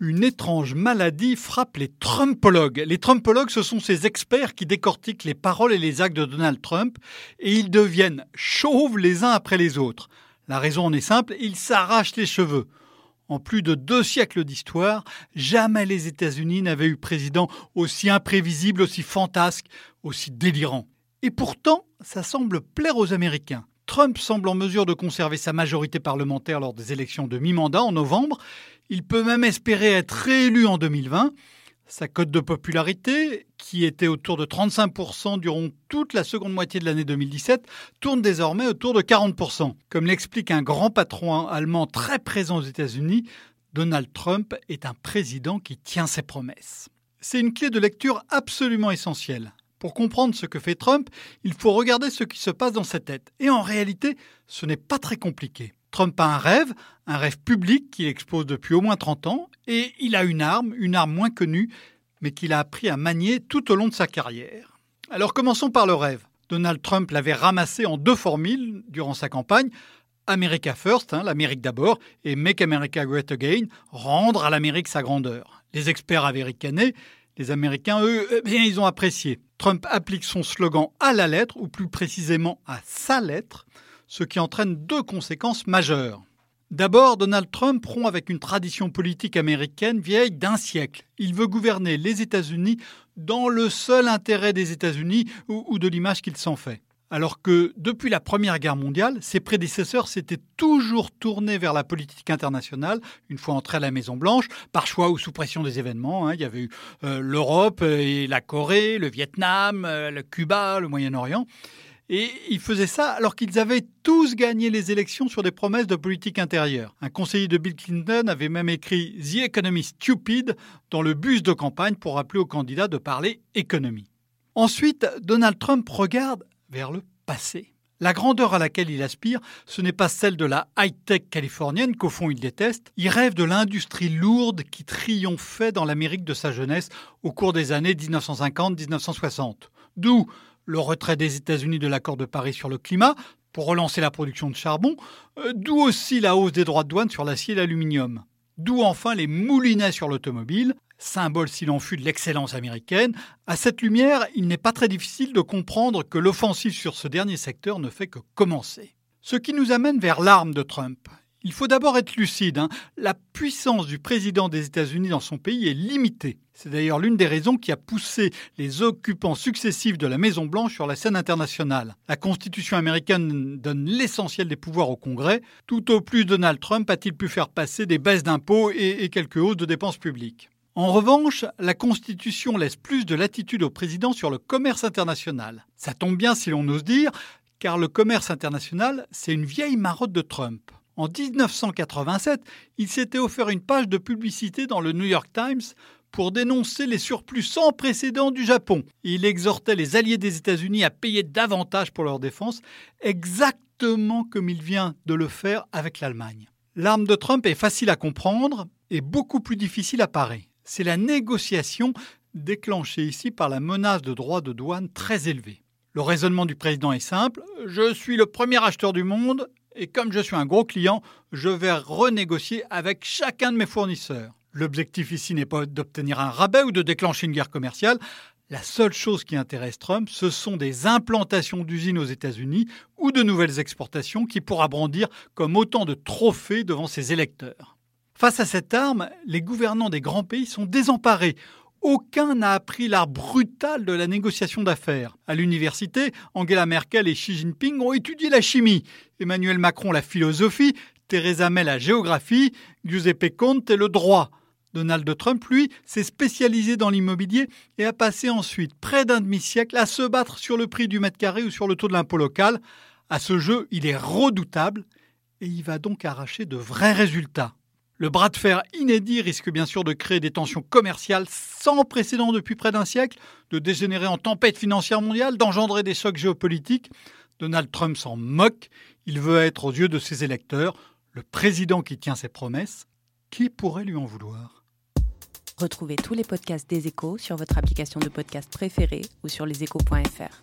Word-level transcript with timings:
une 0.00 0.24
étrange 0.24 0.74
maladie 0.74 1.36
frappe 1.36 1.76
les 1.76 1.88
Trumpologues. 1.88 2.84
Les 2.86 2.98
Trumpologues, 2.98 3.50
ce 3.50 3.62
sont 3.62 3.80
ces 3.80 4.06
experts 4.06 4.54
qui 4.54 4.66
décortiquent 4.66 5.24
les 5.24 5.34
paroles 5.34 5.72
et 5.72 5.78
les 5.78 6.00
actes 6.00 6.16
de 6.16 6.24
Donald 6.24 6.60
Trump 6.60 6.98
et 7.38 7.52
ils 7.54 7.70
deviennent 7.70 8.24
chauves 8.34 8.98
les 8.98 9.24
uns 9.24 9.30
après 9.30 9.58
les 9.58 9.78
autres. 9.78 10.08
La 10.48 10.58
raison 10.58 10.86
en 10.86 10.92
est 10.92 11.00
simple, 11.00 11.34
ils 11.40 11.56
s'arrachent 11.56 12.16
les 12.16 12.26
cheveux. 12.26 12.66
En 13.28 13.40
plus 13.40 13.62
de 13.62 13.74
deux 13.74 14.04
siècles 14.04 14.44
d'histoire, 14.44 15.02
jamais 15.34 15.84
les 15.84 16.06
États-Unis 16.06 16.62
n'avaient 16.62 16.86
eu 16.86 16.96
président 16.96 17.48
aussi 17.74 18.08
imprévisible, 18.08 18.82
aussi 18.82 19.02
fantasque, 19.02 19.66
aussi 20.04 20.30
délirant. 20.30 20.86
Et 21.22 21.30
pourtant, 21.30 21.84
ça 22.00 22.22
semble 22.22 22.60
plaire 22.60 22.96
aux 22.96 23.12
Américains. 23.12 23.64
Trump 23.86 24.18
semble 24.18 24.48
en 24.48 24.54
mesure 24.54 24.84
de 24.84 24.92
conserver 24.92 25.36
sa 25.36 25.52
majorité 25.52 26.00
parlementaire 26.00 26.60
lors 26.60 26.74
des 26.74 26.92
élections 26.92 27.26
de 27.26 27.38
mi-mandat 27.38 27.82
en 27.82 27.92
novembre. 27.92 28.38
Il 28.88 29.02
peut 29.02 29.24
même 29.24 29.42
espérer 29.42 29.92
être 29.92 30.12
réélu 30.12 30.66
en 30.66 30.78
2020. 30.78 31.32
Sa 31.88 32.08
cote 32.08 32.30
de 32.30 32.40
popularité, 32.40 33.46
qui 33.58 33.84
était 33.84 34.06
autour 34.06 34.36
de 34.36 34.44
35% 34.44 35.38
durant 35.38 35.68
toute 35.88 36.12
la 36.14 36.24
seconde 36.24 36.52
moitié 36.52 36.80
de 36.80 36.84
l'année 36.84 37.04
2017, 37.04 37.66
tourne 38.00 38.22
désormais 38.22 38.66
autour 38.66 38.92
de 38.92 39.02
40%. 39.02 39.74
Comme 39.88 40.06
l'explique 40.06 40.50
un 40.50 40.62
grand 40.62 40.90
patron 40.90 41.46
allemand 41.46 41.86
très 41.86 42.18
présent 42.18 42.58
aux 42.58 42.62
États-Unis, 42.62 43.24
Donald 43.72 44.12
Trump 44.12 44.54
est 44.68 44.86
un 44.86 44.94
président 44.94 45.58
qui 45.58 45.76
tient 45.76 46.06
ses 46.06 46.22
promesses. 46.22 46.88
C'est 47.20 47.40
une 47.40 47.54
clé 47.54 47.70
de 47.70 47.78
lecture 47.78 48.24
absolument 48.30 48.90
essentielle. 48.90 49.52
Pour 49.78 49.94
comprendre 49.94 50.34
ce 50.34 50.46
que 50.46 50.58
fait 50.58 50.74
Trump, 50.74 51.08
il 51.44 51.52
faut 51.52 51.72
regarder 51.72 52.10
ce 52.10 52.24
qui 52.24 52.38
se 52.38 52.50
passe 52.50 52.72
dans 52.72 52.84
sa 52.84 53.00
tête. 53.00 53.32
Et 53.40 53.50
en 53.50 53.62
réalité, 53.62 54.16
ce 54.46 54.64
n'est 54.64 54.76
pas 54.76 54.98
très 54.98 55.16
compliqué. 55.16 55.74
Trump 55.90 56.18
a 56.20 56.34
un 56.34 56.38
rêve, 56.38 56.72
un 57.06 57.16
rêve 57.16 57.38
public 57.38 57.90
qu'il 57.90 58.06
expose 58.06 58.46
depuis 58.46 58.74
au 58.74 58.80
moins 58.80 58.96
30 58.96 59.26
ans, 59.26 59.50
et 59.66 59.92
il 60.00 60.16
a 60.16 60.24
une 60.24 60.42
arme, 60.42 60.74
une 60.78 60.94
arme 60.94 61.12
moins 61.12 61.30
connue, 61.30 61.70
mais 62.20 62.30
qu'il 62.30 62.52
a 62.52 62.58
appris 62.58 62.88
à 62.88 62.96
manier 62.96 63.40
tout 63.40 63.70
au 63.70 63.76
long 63.76 63.88
de 63.88 63.94
sa 63.94 64.06
carrière. 64.06 64.78
Alors 65.10 65.34
commençons 65.34 65.70
par 65.70 65.86
le 65.86 65.94
rêve. 65.94 66.26
Donald 66.48 66.80
Trump 66.80 67.10
l'avait 67.10 67.32
ramassé 67.32 67.86
en 67.86 67.96
deux 67.96 68.14
formules 68.14 68.82
durant 68.88 69.14
sa 69.14 69.28
campagne. 69.28 69.70
America 70.26 70.74
First, 70.74 71.14
hein, 71.14 71.22
l'Amérique 71.22 71.60
d'abord, 71.60 71.98
et 72.24 72.34
Make 72.34 72.60
America 72.60 73.04
Great 73.04 73.30
Again, 73.30 73.66
rendre 73.90 74.44
à 74.44 74.50
l'Amérique 74.50 74.88
sa 74.88 75.02
grandeur. 75.02 75.64
Les 75.72 75.88
experts 75.88 76.24
ricané, 76.24 76.94
les 77.36 77.50
Américains, 77.50 78.02
eux, 78.02 78.26
eh 78.30 78.42
bien, 78.42 78.62
ils 78.62 78.80
ont 78.80 78.86
apprécié. 78.86 79.40
Trump 79.58 79.86
applique 79.90 80.24
son 80.24 80.42
slogan 80.42 80.88
à 81.00 81.12
la 81.12 81.28
lettre, 81.28 81.56
ou 81.56 81.68
plus 81.68 81.88
précisément 81.88 82.60
à 82.66 82.80
sa 82.84 83.20
lettre, 83.20 83.66
ce 84.06 84.24
qui 84.24 84.38
entraîne 84.38 84.86
deux 84.86 85.02
conséquences 85.02 85.66
majeures. 85.66 86.22
D'abord, 86.70 87.16
Donald 87.16 87.50
Trump 87.50 87.84
rompt 87.86 88.08
avec 88.08 88.28
une 88.28 88.40
tradition 88.40 88.90
politique 88.90 89.36
américaine 89.36 90.00
vieille 90.00 90.32
d'un 90.32 90.56
siècle. 90.56 91.04
Il 91.16 91.32
veut 91.34 91.46
gouverner 91.46 91.96
les 91.96 92.22
États-Unis 92.22 92.78
dans 93.16 93.48
le 93.48 93.70
seul 93.70 94.08
intérêt 94.08 94.52
des 94.52 94.72
États-Unis 94.72 95.26
ou, 95.48 95.78
de 95.78 95.88
l'image 95.88 96.22
qu'il 96.22 96.36
s'en 96.36 96.56
fait. 96.56 96.82
Alors 97.10 97.40
que 97.40 97.72
depuis 97.76 98.10
la 98.10 98.18
Première 98.18 98.58
Guerre 98.58 98.74
mondiale, 98.74 99.18
ses 99.20 99.38
prédécesseurs 99.38 100.08
s'étaient 100.08 100.40
toujours 100.56 101.12
tournés 101.12 101.56
vers 101.56 101.72
la 101.72 101.84
politique 101.84 102.30
internationale, 102.30 103.00
une 103.28 103.38
fois 103.38 103.54
entrés 103.54 103.76
à 103.76 103.80
la 103.80 103.92
Maison-Blanche, 103.92 104.48
par 104.72 104.88
choix 104.88 105.10
ou 105.10 105.18
sous 105.18 105.30
pression 105.30 105.62
des 105.62 105.78
événements. 105.78 106.26
Hein. 106.26 106.34
Il 106.34 106.40
y 106.40 106.44
avait 106.44 106.62
eu 106.62 106.70
euh, 107.04 107.20
l'Europe 107.20 107.82
et 107.82 108.26
la 108.26 108.40
Corée, 108.40 108.98
le 108.98 109.08
Vietnam, 109.08 109.84
euh, 109.84 110.10
le 110.10 110.22
Cuba, 110.22 110.80
le 110.80 110.88
Moyen-Orient. 110.88 111.46
Et 112.08 112.30
ils 112.50 112.60
faisaient 112.60 112.86
ça 112.86 113.10
alors 113.12 113.34
qu'ils 113.34 113.58
avaient 113.58 113.84
tous 114.02 114.36
gagné 114.36 114.70
les 114.70 114.92
élections 114.92 115.28
sur 115.28 115.42
des 115.42 115.50
promesses 115.50 115.88
de 115.88 115.96
politique 115.96 116.38
intérieure. 116.38 116.94
Un 117.00 117.08
conseiller 117.08 117.48
de 117.48 117.58
Bill 117.58 117.74
Clinton 117.74 118.28
avait 118.28 118.48
même 118.48 118.68
écrit 118.68 119.16
The 119.20 119.46
Economy 119.46 119.82
Stupid 119.82 120.56
dans 120.90 121.02
le 121.02 121.14
bus 121.14 121.42
de 121.42 121.52
campagne 121.52 121.96
pour 121.96 122.14
rappeler 122.14 122.38
aux 122.38 122.46
candidats 122.46 122.86
de 122.88 122.98
parler 122.98 123.40
économie. 123.54 124.08
Ensuite, 124.54 125.06
Donald 125.22 125.58
Trump 125.58 125.88
regarde 125.88 126.44
vers 126.70 126.90
le 126.90 127.02
passé. 127.26 127.72
La 127.98 128.12
grandeur 128.12 128.52
à 128.52 128.58
laquelle 128.58 128.90
il 128.90 129.02
aspire, 129.02 129.40
ce 129.64 129.80
n'est 129.80 129.92
pas 129.92 130.10
celle 130.10 130.36
de 130.36 130.44
la 130.44 130.68
high-tech 130.78 131.30
californienne 131.30 131.96
qu'au 131.96 132.10
fond 132.10 132.28
il 132.30 132.38
déteste, 132.38 132.92
il 132.98 133.08
rêve 133.08 133.32
de 133.32 133.44
l'industrie 133.44 134.10
lourde 134.10 134.64
qui 134.64 134.84
triomphait 134.84 135.72
dans 135.72 135.86
l'Amérique 135.86 136.24
de 136.24 136.34
sa 136.34 136.52
jeunesse 136.52 136.90
au 137.22 137.32
cours 137.32 137.54
des 137.54 137.72
années 137.72 137.94
1950-1960. 137.94 139.54
D'où 139.96 140.26
le 140.66 140.78
retrait 140.78 141.16
des 141.16 141.36
États-Unis 141.36 141.78
de 141.78 141.88
l'accord 141.88 142.18
de 142.18 142.26
Paris 142.26 142.52
sur 142.52 142.68
le 142.68 142.76
climat 142.76 143.14
pour 143.52 143.64
relancer 143.64 144.02
la 144.02 144.10
production 144.10 144.50
de 144.50 144.56
charbon, 144.56 144.96
euh, 145.38 145.54
d'où 145.54 145.78
aussi 145.78 146.20
la 146.20 146.36
hausse 146.36 146.52
des 146.52 146.64
droits 146.64 146.82
de 146.84 146.88
douane 146.88 147.08
sur 147.08 147.24
l'acier 147.24 147.54
et 147.54 147.56
l'aluminium. 147.56 148.24
D'où 148.58 148.82
enfin 148.82 149.14
les 149.14 149.26
moulinets 149.26 149.92
sur 149.92 150.08
l'automobile, 150.08 150.74
symbole 150.98 151.48
s'il 151.48 151.70
en 151.70 151.78
fut 151.78 151.96
de 151.96 152.04
l'excellence 152.04 152.54
américaine. 152.54 153.12
À 153.46 153.56
cette 153.56 153.82
lumière, 153.82 154.26
il 154.34 154.46
n'est 154.48 154.56
pas 154.56 154.72
très 154.72 154.88
difficile 154.88 155.32
de 155.32 155.40
comprendre 155.40 156.02
que 156.02 156.18
l'offensive 156.18 156.72
sur 156.72 156.94
ce 156.94 157.08
dernier 157.08 157.36
secteur 157.36 157.78
ne 157.78 157.90
fait 157.90 158.06
que 158.06 158.18
commencer. 158.34 158.94
Ce 159.20 159.36
qui 159.36 159.52
nous 159.52 159.72
amène 159.72 159.98
vers 159.98 160.20
l'arme 160.20 160.54
de 160.54 160.62
Trump. 160.62 161.08
Il 161.42 161.52
faut 161.52 161.68
d'abord 161.68 161.96
être 161.96 162.16
lucide. 162.16 162.58
Hein. 162.58 162.68
La 162.96 163.14
puissance 163.14 163.86
du 163.86 164.00
président 164.00 164.48
des 164.48 164.66
États-Unis 164.66 165.10
dans 165.10 165.20
son 165.20 165.38
pays 165.38 165.68
est 165.68 165.74
limitée. 165.74 166.38
C'est 166.54 166.70
d'ailleurs 166.70 166.98
l'une 166.98 167.16
des 167.16 167.28
raisons 167.28 167.56
qui 167.56 167.70
a 167.70 167.76
poussé 167.76 168.32
les 168.58 168.82
occupants 168.82 169.36
successifs 169.36 169.96
de 169.96 170.08
la 170.08 170.18
Maison-Blanche 170.18 170.74
sur 170.74 170.88
la 170.88 170.96
scène 170.96 171.14
internationale. 171.14 171.94
La 172.08 172.16
Constitution 172.16 172.76
américaine 172.76 173.58
donne 173.58 173.84
l'essentiel 173.84 174.48
des 174.48 174.56
pouvoirs 174.56 174.90
au 174.90 174.96
Congrès. 174.96 175.40
Tout 175.68 175.92
au 175.92 176.00
plus, 176.00 176.24
Donald 176.24 176.58
Trump 176.58 176.90
a-t-il 176.90 177.14
pu 177.14 177.28
faire 177.28 177.48
passer 177.48 177.86
des 177.86 177.98
baisses 177.98 178.24
d'impôts 178.24 178.72
et, 178.72 179.04
et 179.04 179.08
quelques 179.08 179.36
hausses 179.36 179.56
de 179.56 179.66
dépenses 179.66 179.98
publiques? 179.98 180.50
En 180.76 180.92
revanche, 180.92 181.46
la 181.58 181.72
Constitution 181.72 182.58
laisse 182.58 182.76
plus 182.76 183.06
de 183.06 183.14
latitude 183.14 183.62
au 183.62 183.70
président 183.70 184.12
sur 184.12 184.28
le 184.28 184.36
commerce 184.36 184.84
international. 184.84 185.64
Ça 185.74 185.94
tombe 185.94 186.18
bien 186.18 186.34
si 186.34 186.50
l'on 186.50 186.68
ose 186.68 186.84
dire, 186.84 187.10
car 187.58 187.78
le 187.78 187.88
commerce 187.88 188.30
international, 188.30 189.06
c'est 189.10 189.32
une 189.32 189.46
vieille 189.46 189.78
marotte 189.78 190.12
de 190.12 190.20
Trump. 190.20 190.70
En 190.96 191.08
1987, 191.08 192.42
il 192.76 192.88
s'était 192.88 193.18
offert 193.18 193.48
une 193.48 193.62
page 193.62 193.88
de 193.88 193.96
publicité 193.96 194.66
dans 194.66 194.82
le 194.82 194.92
New 194.92 195.06
York 195.06 195.28
Times 195.32 195.62
pour 196.10 196.30
dénoncer 196.30 196.86
les 196.86 196.98
surplus 196.98 197.42
sans 197.42 197.72
précédent 197.72 198.30
du 198.30 198.44
Japon. 198.44 198.82
Il 199.02 199.24
exhortait 199.24 199.76
les 199.76 199.96
alliés 199.96 200.18
des 200.18 200.36
États-Unis 200.36 200.84
à 200.84 200.90
payer 200.90 201.22
davantage 201.22 201.90
pour 201.90 202.04
leur 202.04 202.20
défense, 202.20 202.60
exactement 203.00 204.24
comme 204.24 204.50
il 204.50 204.60
vient 204.60 204.94
de 205.06 205.14
le 205.14 205.28
faire 205.28 205.64
avec 205.72 206.00
l'Allemagne. 206.00 206.50
L'arme 206.74 207.06
de 207.06 207.14
Trump 207.14 207.46
est 207.46 207.54
facile 207.54 207.88
à 207.88 207.96
comprendre 207.96 208.66
et 208.90 209.00
beaucoup 209.00 209.40
plus 209.40 209.56
difficile 209.56 210.02
à 210.02 210.06
parer. 210.06 210.50
C'est 210.68 210.82
la 210.82 210.96
négociation 210.96 211.94
déclenchée 212.34 213.04
ici 213.04 213.30
par 213.30 213.48
la 213.48 213.60
menace 213.60 214.02
de 214.02 214.12
droits 214.12 214.40
de 214.40 214.52
douane 214.52 214.88
très 214.88 215.28
élevés. 215.28 215.62
Le 215.92 216.02
raisonnement 216.02 216.44
du 216.44 216.56
président 216.56 216.92
est 216.92 216.98
simple, 216.98 217.40
je 217.66 217.94
suis 217.94 218.16
le 218.16 218.26
premier 218.26 218.62
acheteur 218.62 218.92
du 218.92 219.04
monde 219.04 219.48
et 219.76 219.86
comme 219.86 220.12
je 220.12 220.18
suis 220.18 220.34
un 220.34 220.44
gros 220.44 220.64
client, 220.64 221.02
je 221.30 221.48
vais 221.48 221.72
renégocier 221.72 222.64
avec 222.68 223.04
chacun 223.04 223.52
de 223.52 223.56
mes 223.56 223.64
fournisseurs. 223.64 224.32
L'objectif 224.52 225.12
ici 225.12 225.34
n'est 225.34 225.46
pas 225.46 225.66
d'obtenir 225.66 226.18
un 226.18 226.30
rabais 226.30 226.64
ou 226.64 226.72
de 226.72 226.82
déclencher 226.82 227.26
une 227.26 227.32
guerre 227.32 227.50
commerciale. 227.50 227.98
La 228.50 228.62
seule 228.62 228.92
chose 228.92 229.22
qui 229.22 229.36
intéresse 229.36 229.78
Trump, 229.78 230.08
ce 230.10 230.30
sont 230.30 230.56
des 230.56 230.86
implantations 230.86 231.62
d'usines 231.62 231.98
aux 231.98 232.04
États-Unis 232.04 232.66
ou 232.98 233.12
de 233.12 233.22
nouvelles 233.22 233.60
exportations 233.60 234.26
qui 234.26 234.40
pourra 234.40 234.66
brandir 234.66 235.06
comme 235.34 235.56
autant 235.56 235.84
de 235.84 235.94
trophées 235.94 236.64
devant 236.64 236.88
ses 236.88 237.12
électeurs. 237.12 237.75
Face 238.16 238.40
à 238.40 238.46
cette 238.46 238.72
arme, 238.72 239.10
les 239.26 239.42
gouvernants 239.42 239.90
des 239.90 240.00
grands 240.00 240.24
pays 240.24 240.46
sont 240.46 240.64
désemparés. 240.64 241.36
Aucun 241.82 242.36
n'a 242.36 242.52
appris 242.52 242.88
l'art 242.88 243.08
brutal 243.08 243.84
de 243.84 243.92
la 243.92 244.06
négociation 244.06 244.62
d'affaires. 244.62 245.18
À 245.26 245.34
l'université, 245.34 246.12
Angela 246.32 246.64
Merkel 246.64 247.08
et 247.08 247.12
Xi 247.12 247.36
Jinping 247.36 247.78
ont 247.78 247.92
étudié 247.92 248.30
la 248.30 248.40
chimie, 248.40 248.84
Emmanuel 249.20 249.58
Macron 249.58 249.92
la 249.92 250.00
philosophie, 250.00 250.74
Theresa 251.08 251.50
May 251.50 251.62
la 251.62 251.78
géographie, 251.78 252.54
Giuseppe 252.86 253.36
Conte 253.36 253.70
le 253.70 253.90
droit. 253.90 254.30
Donald 254.72 255.14
Trump, 255.18 255.44
lui, 255.50 255.70
s'est 255.84 256.02
spécialisé 256.02 256.78
dans 256.78 256.88
l'immobilier 256.88 257.48
et 257.76 257.84
a 257.84 257.92
passé 257.92 258.30
ensuite 258.30 258.72
près 258.80 259.04
d'un 259.04 259.20
demi-siècle 259.20 259.76
à 259.76 259.84
se 259.84 260.08
battre 260.08 260.38
sur 260.38 260.56
le 260.56 260.68
prix 260.68 260.88
du 260.88 261.00
mètre 261.00 261.18
carré 261.18 261.42
ou 261.42 261.50
sur 261.50 261.68
le 261.68 261.76
taux 261.76 261.88
de 261.88 261.92
l'impôt 261.92 262.16
local. 262.16 262.62
À 263.10 263.18
ce 263.18 263.38
jeu, 263.38 263.68
il 263.70 263.84
est 263.84 263.96
redoutable 263.96 264.86
et 265.42 265.46
il 265.46 265.62
va 265.62 265.78
donc 265.78 266.06
arracher 266.06 266.46
de 266.46 266.56
vrais 266.56 266.94
résultats. 266.94 267.54
Le 267.98 268.10
bras 268.10 268.28
de 268.28 268.36
fer 268.36 268.62
inédit 268.78 269.22
risque 269.22 269.50
bien 269.50 269.64
sûr 269.64 269.82
de 269.82 269.94
créer 269.94 270.20
des 270.20 270.30
tensions 270.30 270.62
commerciales 270.62 271.26
sans 271.30 271.84
précédent 271.84 272.30
depuis 272.30 272.54
près 272.54 272.70
d'un 272.70 272.84
siècle, 272.84 273.18
de 273.50 273.58
dégénérer 273.58 274.06
en 274.06 274.18
tempête 274.18 274.58
financière 274.58 275.00
mondiale, 275.00 275.38
d'engendrer 275.38 275.82
des 275.82 275.94
chocs 275.94 276.18
géopolitiques. 276.18 276.90
Donald 277.38 277.70
Trump 277.70 277.96
s'en 277.96 278.16
moque, 278.16 278.68
il 279.06 279.20
veut 279.20 279.40
être 279.40 279.64
aux 279.64 279.72
yeux 279.72 279.88
de 279.88 279.98
ses 279.98 280.24
électeurs 280.24 280.74
le 281.12 281.22
président 281.22 281.80
qui 281.80 281.96
tient 281.96 282.14
ses 282.14 282.28
promesses. 282.28 282.86
Qui 283.30 283.48
pourrait 283.48 283.84
lui 283.84 283.96
en 283.96 284.04
vouloir? 284.04 284.64
Retrouvez 285.56 285.96
tous 285.96 286.12
les 286.12 286.24
podcasts 286.24 286.68
des 286.68 286.86
échos 286.86 287.16
sur 287.16 287.36
votre 287.36 287.56
application 287.56 287.98
de 287.98 288.10
podcast 288.10 288.52
préférée 288.52 289.06
ou 289.24 289.28
sur 289.28 289.46
leséchos.fr. 289.46 290.42